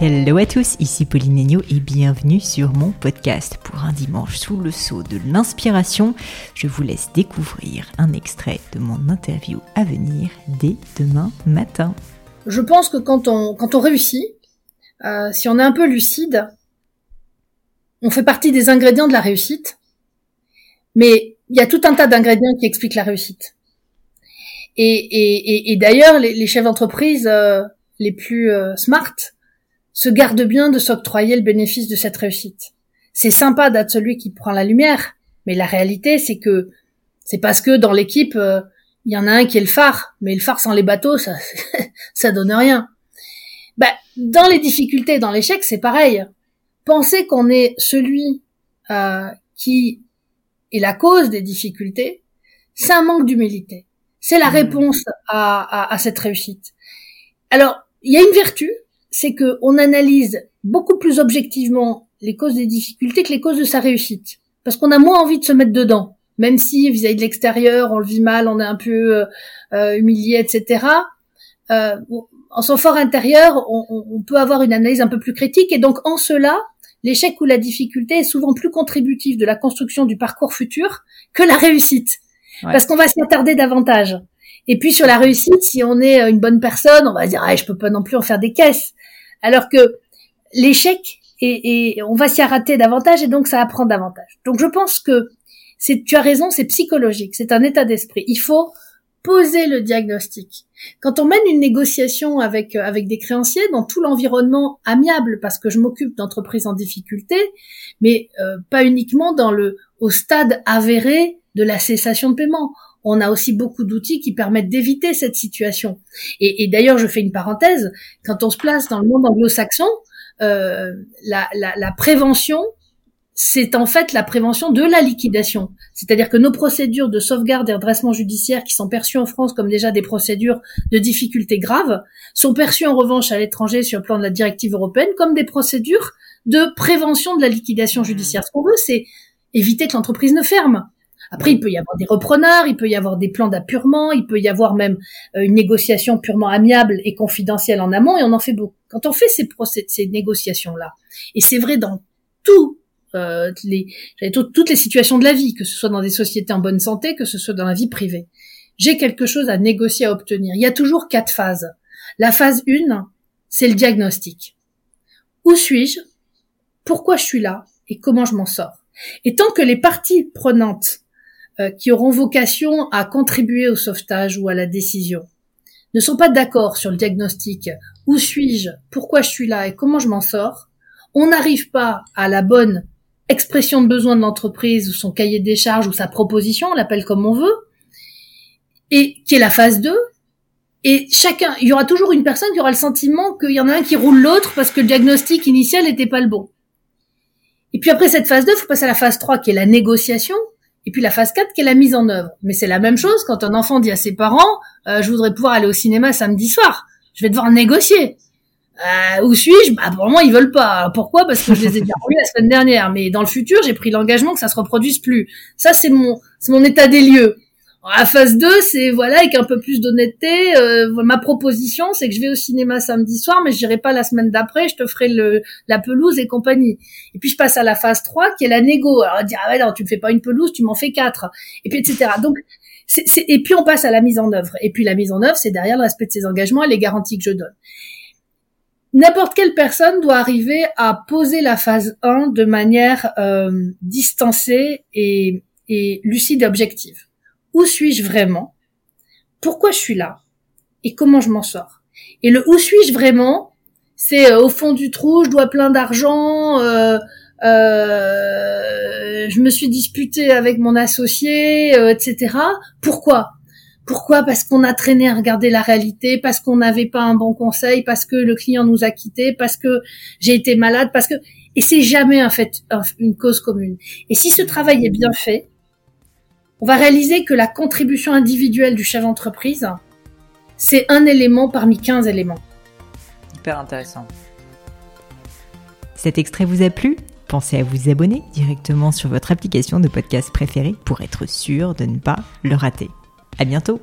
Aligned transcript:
Hello 0.00 0.36
à 0.36 0.46
tous, 0.46 0.76
ici 0.78 1.06
Pauline 1.06 1.40
Agneau 1.40 1.60
et 1.68 1.80
bienvenue 1.80 2.38
sur 2.38 2.72
mon 2.72 2.92
podcast. 2.92 3.58
Pour 3.64 3.82
un 3.82 3.92
dimanche 3.92 4.36
sous 4.36 4.56
le 4.56 4.70
sceau 4.70 5.02
de 5.02 5.18
l'inspiration, 5.26 6.14
je 6.54 6.68
vous 6.68 6.84
laisse 6.84 7.08
découvrir 7.16 7.90
un 7.98 8.12
extrait 8.12 8.60
de 8.72 8.78
mon 8.78 9.08
interview 9.08 9.60
à 9.74 9.82
venir 9.82 10.30
dès 10.60 10.76
demain 11.00 11.32
matin. 11.46 11.96
Je 12.46 12.60
pense 12.60 12.88
que 12.88 12.98
quand 12.98 13.26
on, 13.26 13.56
quand 13.56 13.74
on 13.74 13.80
réussit, 13.80 14.22
euh, 15.04 15.32
si 15.32 15.48
on 15.48 15.58
est 15.58 15.64
un 15.64 15.72
peu 15.72 15.88
lucide, 15.88 16.48
on 18.00 18.10
fait 18.10 18.22
partie 18.22 18.52
des 18.52 18.68
ingrédients 18.68 19.08
de 19.08 19.12
la 19.12 19.20
réussite, 19.20 19.78
mais 20.94 21.36
il 21.48 21.56
y 21.56 21.60
a 21.60 21.66
tout 21.66 21.80
un 21.82 21.94
tas 21.94 22.06
d'ingrédients 22.06 22.54
qui 22.60 22.66
expliquent 22.66 22.94
la 22.94 23.02
réussite. 23.02 23.56
Et, 24.76 24.84
et, 24.84 25.72
et, 25.72 25.76
d'ailleurs, 25.76 26.20
les, 26.20 26.46
chefs 26.46 26.62
d'entreprise 26.62 27.26
euh, 27.26 27.64
les 27.98 28.12
plus 28.12 28.52
euh, 28.52 28.76
smart, 28.76 29.16
se 29.98 30.08
garde 30.08 30.40
bien 30.42 30.70
de 30.70 30.78
s'octroyer 30.78 31.34
le 31.34 31.42
bénéfice 31.42 31.88
de 31.88 31.96
cette 31.96 32.16
réussite. 32.16 32.70
C'est 33.12 33.32
sympa 33.32 33.68
d'être 33.68 33.90
celui 33.90 34.16
qui 34.16 34.30
prend 34.30 34.52
la 34.52 34.62
lumière, 34.62 35.16
mais 35.44 35.56
la 35.56 35.66
réalité, 35.66 36.18
c'est 36.18 36.38
que 36.38 36.70
c'est 37.24 37.38
parce 37.38 37.60
que 37.60 37.76
dans 37.76 37.90
l'équipe, 37.90 38.36
euh, 38.36 38.60
il 39.06 39.12
y 39.12 39.16
en 39.16 39.26
a 39.26 39.32
un 39.32 39.44
qui 39.44 39.58
est 39.58 39.60
le 39.60 39.66
phare, 39.66 40.14
mais 40.20 40.36
le 40.36 40.40
phare 40.40 40.60
sans 40.60 40.72
les 40.72 40.84
bateaux, 40.84 41.18
ça, 41.18 41.34
ça 42.14 42.30
donne 42.30 42.52
rien. 42.52 42.86
Ben, 43.76 43.90
dans 44.16 44.46
les 44.46 44.60
difficultés, 44.60 45.18
dans 45.18 45.32
l'échec, 45.32 45.64
c'est 45.64 45.78
pareil. 45.78 46.24
Penser 46.84 47.26
qu'on 47.26 47.48
est 47.48 47.74
celui 47.76 48.44
euh, 48.90 49.28
qui 49.56 50.04
est 50.70 50.78
la 50.78 50.92
cause 50.92 51.28
des 51.28 51.42
difficultés, 51.42 52.22
c'est 52.72 52.92
un 52.92 53.02
manque 53.02 53.26
d'humilité. 53.26 53.84
C'est 54.20 54.38
la 54.38 54.52
mmh. 54.52 54.54
réponse 54.54 55.02
à, 55.26 55.92
à 55.92 55.98
cette 55.98 56.20
réussite. 56.20 56.72
Alors, 57.50 57.80
il 58.02 58.12
y 58.12 58.16
a 58.16 58.20
une 58.20 58.32
vertu, 58.32 58.70
c'est 59.10 59.34
que 59.34 59.58
on 59.62 59.78
analyse 59.78 60.40
beaucoup 60.64 60.98
plus 60.98 61.18
objectivement 61.18 62.08
les 62.20 62.36
causes 62.36 62.54
des 62.54 62.66
difficultés 62.66 63.22
que 63.22 63.32
les 63.32 63.40
causes 63.40 63.58
de 63.58 63.64
sa 63.64 63.80
réussite, 63.80 64.38
parce 64.64 64.76
qu'on 64.76 64.90
a 64.90 64.98
moins 64.98 65.20
envie 65.20 65.38
de 65.38 65.44
se 65.44 65.52
mettre 65.52 65.72
dedans, 65.72 66.16
même 66.36 66.58
si 66.58 66.90
vis-à-vis 66.90 67.16
de 67.16 67.20
l'extérieur 67.20 67.92
on 67.92 67.98
le 67.98 68.06
vit 68.06 68.20
mal, 68.20 68.48
on 68.48 68.60
est 68.60 68.64
un 68.64 68.76
peu 68.76 69.16
euh, 69.16 69.24
euh, 69.72 69.96
humilié, 69.96 70.38
etc. 70.38 70.86
Euh, 71.70 71.96
en 72.50 72.62
son 72.62 72.76
fort 72.76 72.96
intérieur, 72.96 73.64
on, 73.68 73.84
on, 73.90 74.22
peut 74.22 74.36
avoir 74.36 74.62
une 74.62 74.72
analyse 74.72 75.00
un 75.00 75.06
peu 75.06 75.20
plus 75.20 75.34
critique, 75.34 75.70
et 75.70 75.78
donc 75.78 75.98
en 76.06 76.16
cela, 76.16 76.58
l'échec 77.02 77.40
ou 77.40 77.44
la 77.44 77.58
difficulté 77.58 78.18
est 78.18 78.24
souvent 78.24 78.54
plus 78.54 78.70
contributif 78.70 79.36
de 79.36 79.44
la 79.44 79.54
construction 79.54 80.06
du 80.06 80.16
parcours 80.16 80.54
futur 80.54 81.02
que 81.34 81.42
la 81.42 81.56
réussite, 81.56 82.18
parce 82.62 82.86
qu'on 82.86 82.96
va 82.96 83.06
s'y 83.06 83.20
attarder 83.22 83.54
davantage. 83.54 84.16
Et 84.66 84.78
puis 84.78 84.92
sur 84.92 85.06
la 85.06 85.18
réussite, 85.18 85.62
si 85.62 85.82
on 85.82 86.00
est 86.00 86.28
une 86.28 86.40
bonne 86.40 86.60
personne, 86.60 87.06
on 87.06 87.14
va 87.14 87.26
dire 87.26 87.42
ah, 87.44 87.54
je 87.56 87.64
peux 87.64 87.76
pas 87.76 87.90
non 87.90 88.02
plus 88.02 88.16
en 88.16 88.22
faire 88.22 88.38
des 88.38 88.52
caisses. 88.52 88.92
Alors 89.42 89.68
que 89.68 89.96
l'échec, 90.52 91.20
et, 91.40 92.00
on 92.06 92.14
va 92.14 92.28
s'y 92.28 92.42
rater 92.42 92.76
davantage 92.76 93.22
et 93.22 93.28
donc 93.28 93.46
ça 93.46 93.60
apprend 93.60 93.86
davantage. 93.86 94.40
Donc 94.44 94.58
je 94.58 94.66
pense 94.66 94.98
que 94.98 95.28
c'est, 95.78 96.02
tu 96.04 96.16
as 96.16 96.22
raison, 96.22 96.50
c'est 96.50 96.64
psychologique, 96.64 97.34
c'est 97.36 97.52
un 97.52 97.62
état 97.62 97.84
d'esprit. 97.84 98.24
Il 98.26 98.38
faut 98.38 98.72
poser 99.22 99.66
le 99.66 99.82
diagnostic. 99.82 100.66
Quand 101.00 101.18
on 101.18 101.24
mène 101.24 101.40
une 101.50 101.60
négociation 101.60 102.40
avec 102.40 102.74
avec 102.76 103.06
des 103.06 103.18
créanciers 103.18 103.62
dans 103.72 103.84
tout 103.84 104.00
l'environnement 104.00 104.80
amiable, 104.84 105.38
parce 105.40 105.58
que 105.58 105.70
je 105.70 105.78
m'occupe 105.78 106.16
d'entreprises 106.16 106.66
en 106.66 106.72
difficulté, 106.72 107.36
mais 108.00 108.28
euh, 108.40 108.56
pas 108.70 108.84
uniquement 108.84 109.32
dans 109.34 109.52
le 109.52 109.76
au 110.00 110.10
stade 110.10 110.62
avéré 110.66 111.38
de 111.56 111.62
la 111.62 111.78
cessation 111.78 112.30
de 112.30 112.36
paiement 112.36 112.72
on 113.10 113.20
a 113.20 113.30
aussi 113.30 113.52
beaucoup 113.52 113.84
d'outils 113.84 114.20
qui 114.20 114.34
permettent 114.34 114.68
d'éviter 114.68 115.14
cette 115.14 115.34
situation. 115.34 115.98
Et, 116.40 116.68
d'ailleurs, 116.68 116.98
je 116.98 117.06
fais 117.06 117.20
une 117.20 117.32
parenthèse, 117.32 117.90
quand 118.24 118.42
on 118.42 118.50
se 118.50 118.58
place 118.58 118.88
dans 118.88 119.00
le 119.00 119.08
monde 119.08 119.26
anglo-saxon, 119.26 119.86
euh, 120.42 120.92
la, 121.24 121.92
prévention, 121.96 122.60
c'est 123.34 123.74
en 123.74 123.86
fait 123.86 124.12
la 124.12 124.22
prévention 124.22 124.72
de 124.72 124.82
la 124.82 125.00
liquidation. 125.00 125.70
C'est-à-dire 125.94 126.28
que 126.28 126.36
nos 126.36 126.52
procédures 126.52 127.08
de 127.08 127.18
sauvegarde 127.18 127.68
et 127.70 127.74
redressement 127.74 128.12
judiciaire, 128.12 128.62
qui 128.62 128.74
sont 128.74 128.88
perçues 128.88 129.18
en 129.18 129.26
France 129.26 129.54
comme 129.54 129.68
déjà 129.68 129.90
des 129.90 130.02
procédures 130.02 130.60
de 130.92 130.98
difficultés 130.98 131.58
graves, 131.58 132.02
sont 132.34 132.52
perçues 132.52 132.86
en 132.86 132.94
revanche 132.94 133.32
à 133.32 133.38
l'étranger 133.38 133.82
sur 133.82 134.00
le 134.00 134.04
plan 134.04 134.18
de 134.18 134.22
la 134.22 134.30
directive 134.30 134.74
européenne 134.74 135.08
comme 135.16 135.34
des 135.34 135.44
procédures 135.44 136.12
de 136.46 136.74
prévention 136.76 137.36
de 137.36 137.42
la 137.42 137.48
liquidation 137.48 138.04
judiciaire. 138.04 138.44
Ce 138.44 138.50
qu'on 138.52 138.62
veut, 138.62 138.76
c'est 138.76 139.06
éviter 139.54 139.88
que 139.88 139.94
l'entreprise 139.94 140.34
ne 140.34 140.42
ferme. 140.42 140.88
Après, 141.30 141.52
il 141.52 141.60
peut 141.60 141.70
y 141.70 141.76
avoir 141.76 141.96
des 141.96 142.06
repreneurs, 142.06 142.66
il 142.66 142.76
peut 142.76 142.88
y 142.88 142.96
avoir 142.96 143.16
des 143.16 143.28
plans 143.28 143.48
d'appurement, 143.48 144.12
il 144.12 144.26
peut 144.26 144.40
y 144.40 144.48
avoir 144.48 144.74
même 144.74 144.96
euh, 145.36 145.42
une 145.42 145.54
négociation 145.54 146.18
purement 146.18 146.48
amiable 146.48 147.00
et 147.04 147.14
confidentielle 147.14 147.80
en 147.80 147.92
amont, 147.92 148.16
et 148.16 148.22
on 148.22 148.32
en 148.32 148.38
fait 148.38 148.54
beaucoup. 148.54 148.74
Quand 148.88 149.04
on 149.04 149.12
fait 149.12 149.28
ces, 149.28 149.46
ces 149.88 150.06
négociations-là, 150.06 150.92
et 151.34 151.40
c'est 151.40 151.58
vrai 151.58 151.76
dans 151.76 152.02
tout, 152.42 152.78
euh, 153.14 153.52
les, 153.64 153.86
toutes 154.32 154.70
les 154.70 154.76
situations 154.76 155.18
de 155.18 155.24
la 155.24 155.34
vie, 155.34 155.54
que 155.54 155.64
ce 155.64 155.76
soit 155.76 155.90
dans 155.90 156.00
des 156.00 156.10
sociétés 156.10 156.52
en 156.52 156.60
bonne 156.60 156.80
santé, 156.80 157.14
que 157.14 157.26
ce 157.26 157.36
soit 157.36 157.54
dans 157.54 157.66
la 157.66 157.74
vie 157.74 157.88
privée, 157.88 158.26
j'ai 158.78 158.96
quelque 158.96 159.26
chose 159.26 159.48
à 159.50 159.58
négocier, 159.58 160.06
à 160.06 160.12
obtenir. 160.12 160.54
Il 160.54 160.62
y 160.62 160.66
a 160.66 160.72
toujours 160.72 161.08
quatre 161.08 161.32
phases. 161.32 161.68
La 162.18 162.32
phase 162.32 162.62
1, 162.68 163.08
c'est 163.48 163.68
le 163.68 163.74
diagnostic. 163.74 164.56
Où 165.44 165.54
suis-je? 165.54 166.00
Pourquoi 166.84 167.16
je 167.16 167.24
suis 167.24 167.40
là? 167.40 167.64
Et 167.88 167.98
comment 167.98 168.24
je 168.24 168.34
m'en 168.34 168.46
sors? 168.46 168.84
Et 169.24 169.34
tant 169.34 169.50
que 169.50 169.62
les 169.62 169.76
parties 169.76 170.24
prenantes 170.24 171.00
qui 171.78 171.90
auront 171.90 172.10
vocation 172.10 172.88
à 172.90 173.04
contribuer 173.04 173.68
au 173.68 173.76
sauvetage 173.76 174.38
ou 174.38 174.48
à 174.48 174.54
la 174.54 174.66
décision. 174.66 175.22
Ne 175.94 176.00
sont 176.00 176.16
pas 176.16 176.28
d'accord 176.28 176.76
sur 176.76 176.90
le 176.90 176.96
diagnostic 176.96 177.70
où 178.06 178.18
suis-je, 178.18 178.70
pourquoi 178.90 179.22
je 179.22 179.30
suis 179.30 179.46
là 179.46 179.66
et 179.66 179.74
comment 179.74 179.98
je 179.98 180.08
m'en 180.08 180.20
sors, 180.20 180.68
on 181.14 181.28
n'arrive 181.28 181.70
pas 181.70 182.04
à 182.14 182.28
la 182.28 182.42
bonne 182.42 182.84
expression 183.28 183.82
de 183.82 183.88
besoin 183.88 184.16
de 184.16 184.20
l'entreprise 184.20 184.88
ou 184.88 184.92
son 184.92 185.12
cahier 185.12 185.40
des 185.40 185.56
charges 185.56 185.86
ou 185.86 185.92
sa 185.92 186.08
proposition, 186.08 186.68
on 186.68 186.74
l'appelle 186.74 187.04
comme 187.04 187.26
on 187.26 187.34
veut, 187.34 187.54
et 188.90 189.16
qui 189.26 189.34
est 189.34 189.38
la 189.38 189.50
phase 189.50 189.80
2, 189.80 189.94
et 190.84 191.08
chacun, 191.10 191.54
il 191.60 191.68
y 191.68 191.72
aura 191.72 191.84
toujours 191.84 192.12
une 192.12 192.22
personne 192.22 192.50
qui 192.52 192.60
aura 192.60 192.70
le 192.70 192.76
sentiment 192.76 193.36
qu'il 193.36 193.50
y 193.50 193.60
en 193.60 193.68
a 193.68 193.74
un 193.74 193.82
qui 193.82 193.96
roule 193.96 194.20
l'autre 194.20 194.54
parce 194.54 194.70
que 194.70 194.80
le 194.80 194.86
diagnostic 194.86 195.46
initial 195.46 195.84
n'était 195.84 196.06
pas 196.06 196.20
le 196.20 196.28
bon. 196.28 196.50
Et 197.72 197.80
puis 197.80 197.90
après 197.90 198.08
cette 198.08 198.26
phase 198.26 198.44
2, 198.44 198.52
il 198.52 198.58
faut 198.58 198.66
passer 198.66 198.84
à 198.84 198.88
la 198.88 198.94
phase 198.94 199.18
3 199.18 199.38
qui 199.38 199.50
est 199.50 199.54
la 199.54 199.66
négociation, 199.66 200.36
et 200.88 200.90
puis 200.90 201.02
la 201.02 201.10
phase 201.10 201.32
4 201.34 201.52
qui 201.52 201.60
est 201.60 201.64
la 201.64 201.74
mise 201.74 201.94
en 201.94 202.08
œuvre. 202.08 202.30
Mais 202.42 202.54
c'est 202.54 202.66
la 202.66 202.78
même 202.78 202.96
chose 202.96 203.22
quand 203.26 203.44
un 203.44 203.52
enfant 203.52 203.78
dit 203.78 203.90
à 203.90 203.96
ses 203.96 204.14
parents 204.14 204.40
euh, 204.86 205.02
je 205.02 205.10
voudrais 205.10 205.34
pouvoir 205.34 205.52
aller 205.52 205.66
au 205.66 205.74
cinéma 205.74 206.14
samedi 206.14 206.48
soir. 206.48 206.86
Je 207.12 207.26
vais 207.26 207.28
devoir 207.28 207.50
négocier. 207.50 208.16
Euh, 208.78 209.22
où 209.22 209.34
suis-je? 209.34 209.74
Bah 209.74 209.90
pour 209.94 210.08
moi 210.08 210.22
ils 210.22 210.32
veulent 210.32 210.50
pas. 210.50 210.90
Pourquoi? 210.94 211.26
Parce 211.26 211.42
que 211.42 211.54
je 211.54 211.60
les 211.60 211.76
ai 211.76 211.80
déjà 211.82 211.92
la 212.08 212.24
semaine 212.24 212.48
dernière. 212.48 212.90
Mais 212.90 213.10
dans 213.10 213.20
le 213.20 213.26
futur 213.26 213.58
j'ai 213.66 213.74
pris 213.74 213.90
l'engagement 213.90 214.32
que 214.32 214.40
ça 214.40 214.48
se 214.48 214.56
reproduise 214.56 214.98
plus. 214.98 215.28
Ça 215.58 215.74
c'est 215.74 215.90
mon 215.90 216.18
c'est 216.38 216.52
mon 216.52 216.64
état 216.64 216.88
des 216.88 217.02
lieux. 217.02 217.36
La 217.96 218.04
phase 218.04 218.36
2, 218.36 218.60
c'est 218.60 218.90
voilà 218.90 219.20
avec 219.20 219.34
un 219.34 219.44
peu 219.44 219.60
plus 219.60 219.80
d'honnêteté. 219.80 220.56
Euh, 220.56 220.90
ma 221.04 221.18
proposition, 221.18 221.86
c'est 221.92 222.08
que 222.08 222.14
je 222.14 222.20
vais 222.20 222.28
au 222.28 222.34
cinéma 222.34 222.80
samedi 222.80 223.18
soir, 223.18 223.40
mais 223.44 223.52
je 223.52 223.58
n'irai 223.58 223.78
pas 223.78 223.92
la 223.92 224.02
semaine 224.02 224.30
d'après. 224.30 224.68
Je 224.68 224.76
te 224.76 224.86
ferai 224.86 225.08
le, 225.08 225.42
la 225.68 225.78
pelouse 225.78 226.18
et 226.18 226.26
compagnie. 226.26 226.78
Et 227.14 227.18
puis 227.18 227.30
je 227.30 227.36
passe 227.36 227.56
à 227.56 227.62
la 227.62 227.74
phase 227.74 228.02
3, 228.02 228.34
qui 228.36 228.44
est 228.44 228.48
la 228.48 228.60
négo. 228.60 229.02
Alors 229.02 229.24
dire 229.24 229.38
ah 229.44 229.50
ouais 229.50 229.58
non, 229.58 229.72
tu 229.72 229.84
me 229.84 229.88
fais 229.88 229.96
pas 229.96 230.10
une 230.10 230.20
pelouse, 230.20 230.52
tu 230.52 230.62
m'en 230.64 230.74
fais 230.74 230.92
quatre. 230.92 231.30
Et 231.64 231.70
puis 231.70 231.78
etc. 231.78 232.10
Donc 232.22 232.38
et 233.16 233.42
puis 233.42 233.54
on 233.54 233.64
passe 233.64 233.84
à 233.84 233.90
la 233.90 234.00
mise 234.00 234.18
en 234.18 234.32
œuvre. 234.32 234.52
Et 234.60 234.70
puis 234.70 234.84
la 234.84 234.94
mise 234.94 235.12
en 235.12 235.22
œuvre, 235.22 235.36
c'est 235.36 235.50
derrière 235.50 235.76
le 235.76 235.82
respect 235.82 236.06
de 236.06 236.12
ses 236.12 236.26
engagements 236.26 236.64
et 236.64 236.68
les 236.68 236.78
garanties 236.78 237.18
que 237.18 237.24
je 237.24 237.30
donne. 237.30 237.54
N'importe 238.92 239.34
quelle 239.34 239.54
personne 239.54 240.00
doit 240.00 240.16
arriver 240.16 240.64
à 240.76 241.04
poser 241.06 241.40
la 241.40 241.56
phase 241.56 241.98
1 242.02 242.28
de 242.28 242.44
manière 242.44 243.12
euh, 243.18 243.70
distancée 243.82 244.84
et, 244.94 245.44
et 245.68 246.00
lucide 246.04 246.42
et 246.42 246.46
objective 246.46 247.07
où 247.58 247.64
suis-je 247.64 248.04
vraiment, 248.04 248.54
pourquoi 249.40 249.72
je 249.72 249.78
suis 249.78 249.96
là? 249.96 250.20
Et 250.84 250.94
comment 250.94 251.20
je 251.20 251.28
m'en 251.28 251.42
sors? 251.42 251.82
Et 252.22 252.30
le 252.30 252.48
où 252.48 252.56
suis-je 252.56 252.92
vraiment, 252.92 253.52
c'est 253.96 254.30
euh, 254.30 254.40
au 254.40 254.48
fond 254.48 254.74
du 254.74 254.92
trou, 254.92 255.24
je 255.24 255.30
dois 255.30 255.48
plein 255.48 255.70
d'argent, 255.70 256.60
euh, 256.60 256.98
euh, 257.44 259.26
je 259.28 259.40
me 259.40 259.50
suis 259.50 259.68
disputé 259.68 260.30
avec 260.30 260.58
mon 260.58 260.76
associé, 260.76 261.72
etc. 261.90 262.36
Pourquoi? 262.80 263.30
Pourquoi? 263.86 264.22
Parce 264.22 264.44
qu'on 264.44 264.62
a 264.62 264.72
traîné 264.72 265.08
à 265.08 265.14
regarder 265.14 265.50
la 265.50 265.62
réalité, 265.62 266.18
parce 266.18 266.38
qu'on 266.38 266.58
n'avait 266.58 266.86
pas 266.86 267.02
un 267.02 267.16
bon 267.16 267.34
conseil, 267.34 267.82
parce 267.82 268.04
que 268.04 268.14
le 268.16 268.36
client 268.36 268.64
nous 268.64 268.84
a 268.84 268.92
quittés, 268.92 269.32
parce 269.32 269.56
que 269.56 269.80
j'ai 270.20 270.34
été 270.34 270.54
malade, 270.54 270.90
parce 270.92 271.08
que 271.08 271.14
et 271.56 271.60
c'est 271.60 271.82
jamais 271.82 272.22
en 272.22 272.30
fait 272.30 272.62
une 273.00 273.16
cause 273.16 273.40
commune. 273.40 273.78
Et 274.10 274.14
si 274.14 274.30
ce 274.30 274.42
travail 274.42 274.86
est 274.86 274.90
bien 274.90 275.12
fait, 275.12 275.48
on 276.60 276.66
va 276.66 276.76
réaliser 276.76 277.24
que 277.24 277.34
la 277.34 277.46
contribution 277.46 278.12
individuelle 278.12 278.74
du 278.74 278.84
chef 278.84 279.02
d'entreprise, 279.02 279.68
c'est 280.56 280.86
un 280.88 281.06
élément 281.06 281.48
parmi 281.48 281.78
15 281.78 282.06
éléments. 282.06 282.38
Hyper 283.36 283.58
intéressant. 283.58 284.06
Cet 285.94 286.18
extrait 286.18 286.44
vous 286.44 286.62
a 286.62 286.70
plu? 286.70 286.96
Pensez 287.28 287.58
à 287.58 287.62
vous 287.62 287.90
abonner 287.90 288.22
directement 288.32 288.90
sur 288.90 289.10
votre 289.10 289.30
application 289.30 289.80
de 289.80 289.88
podcast 289.88 290.30
préférée 290.32 290.74
pour 290.84 291.00
être 291.02 291.28
sûr 291.28 291.74
de 291.74 291.84
ne 291.84 291.98
pas 291.98 292.16
le 292.42 292.56
rater. 292.56 292.88
À 293.38 293.44
bientôt 293.44 293.80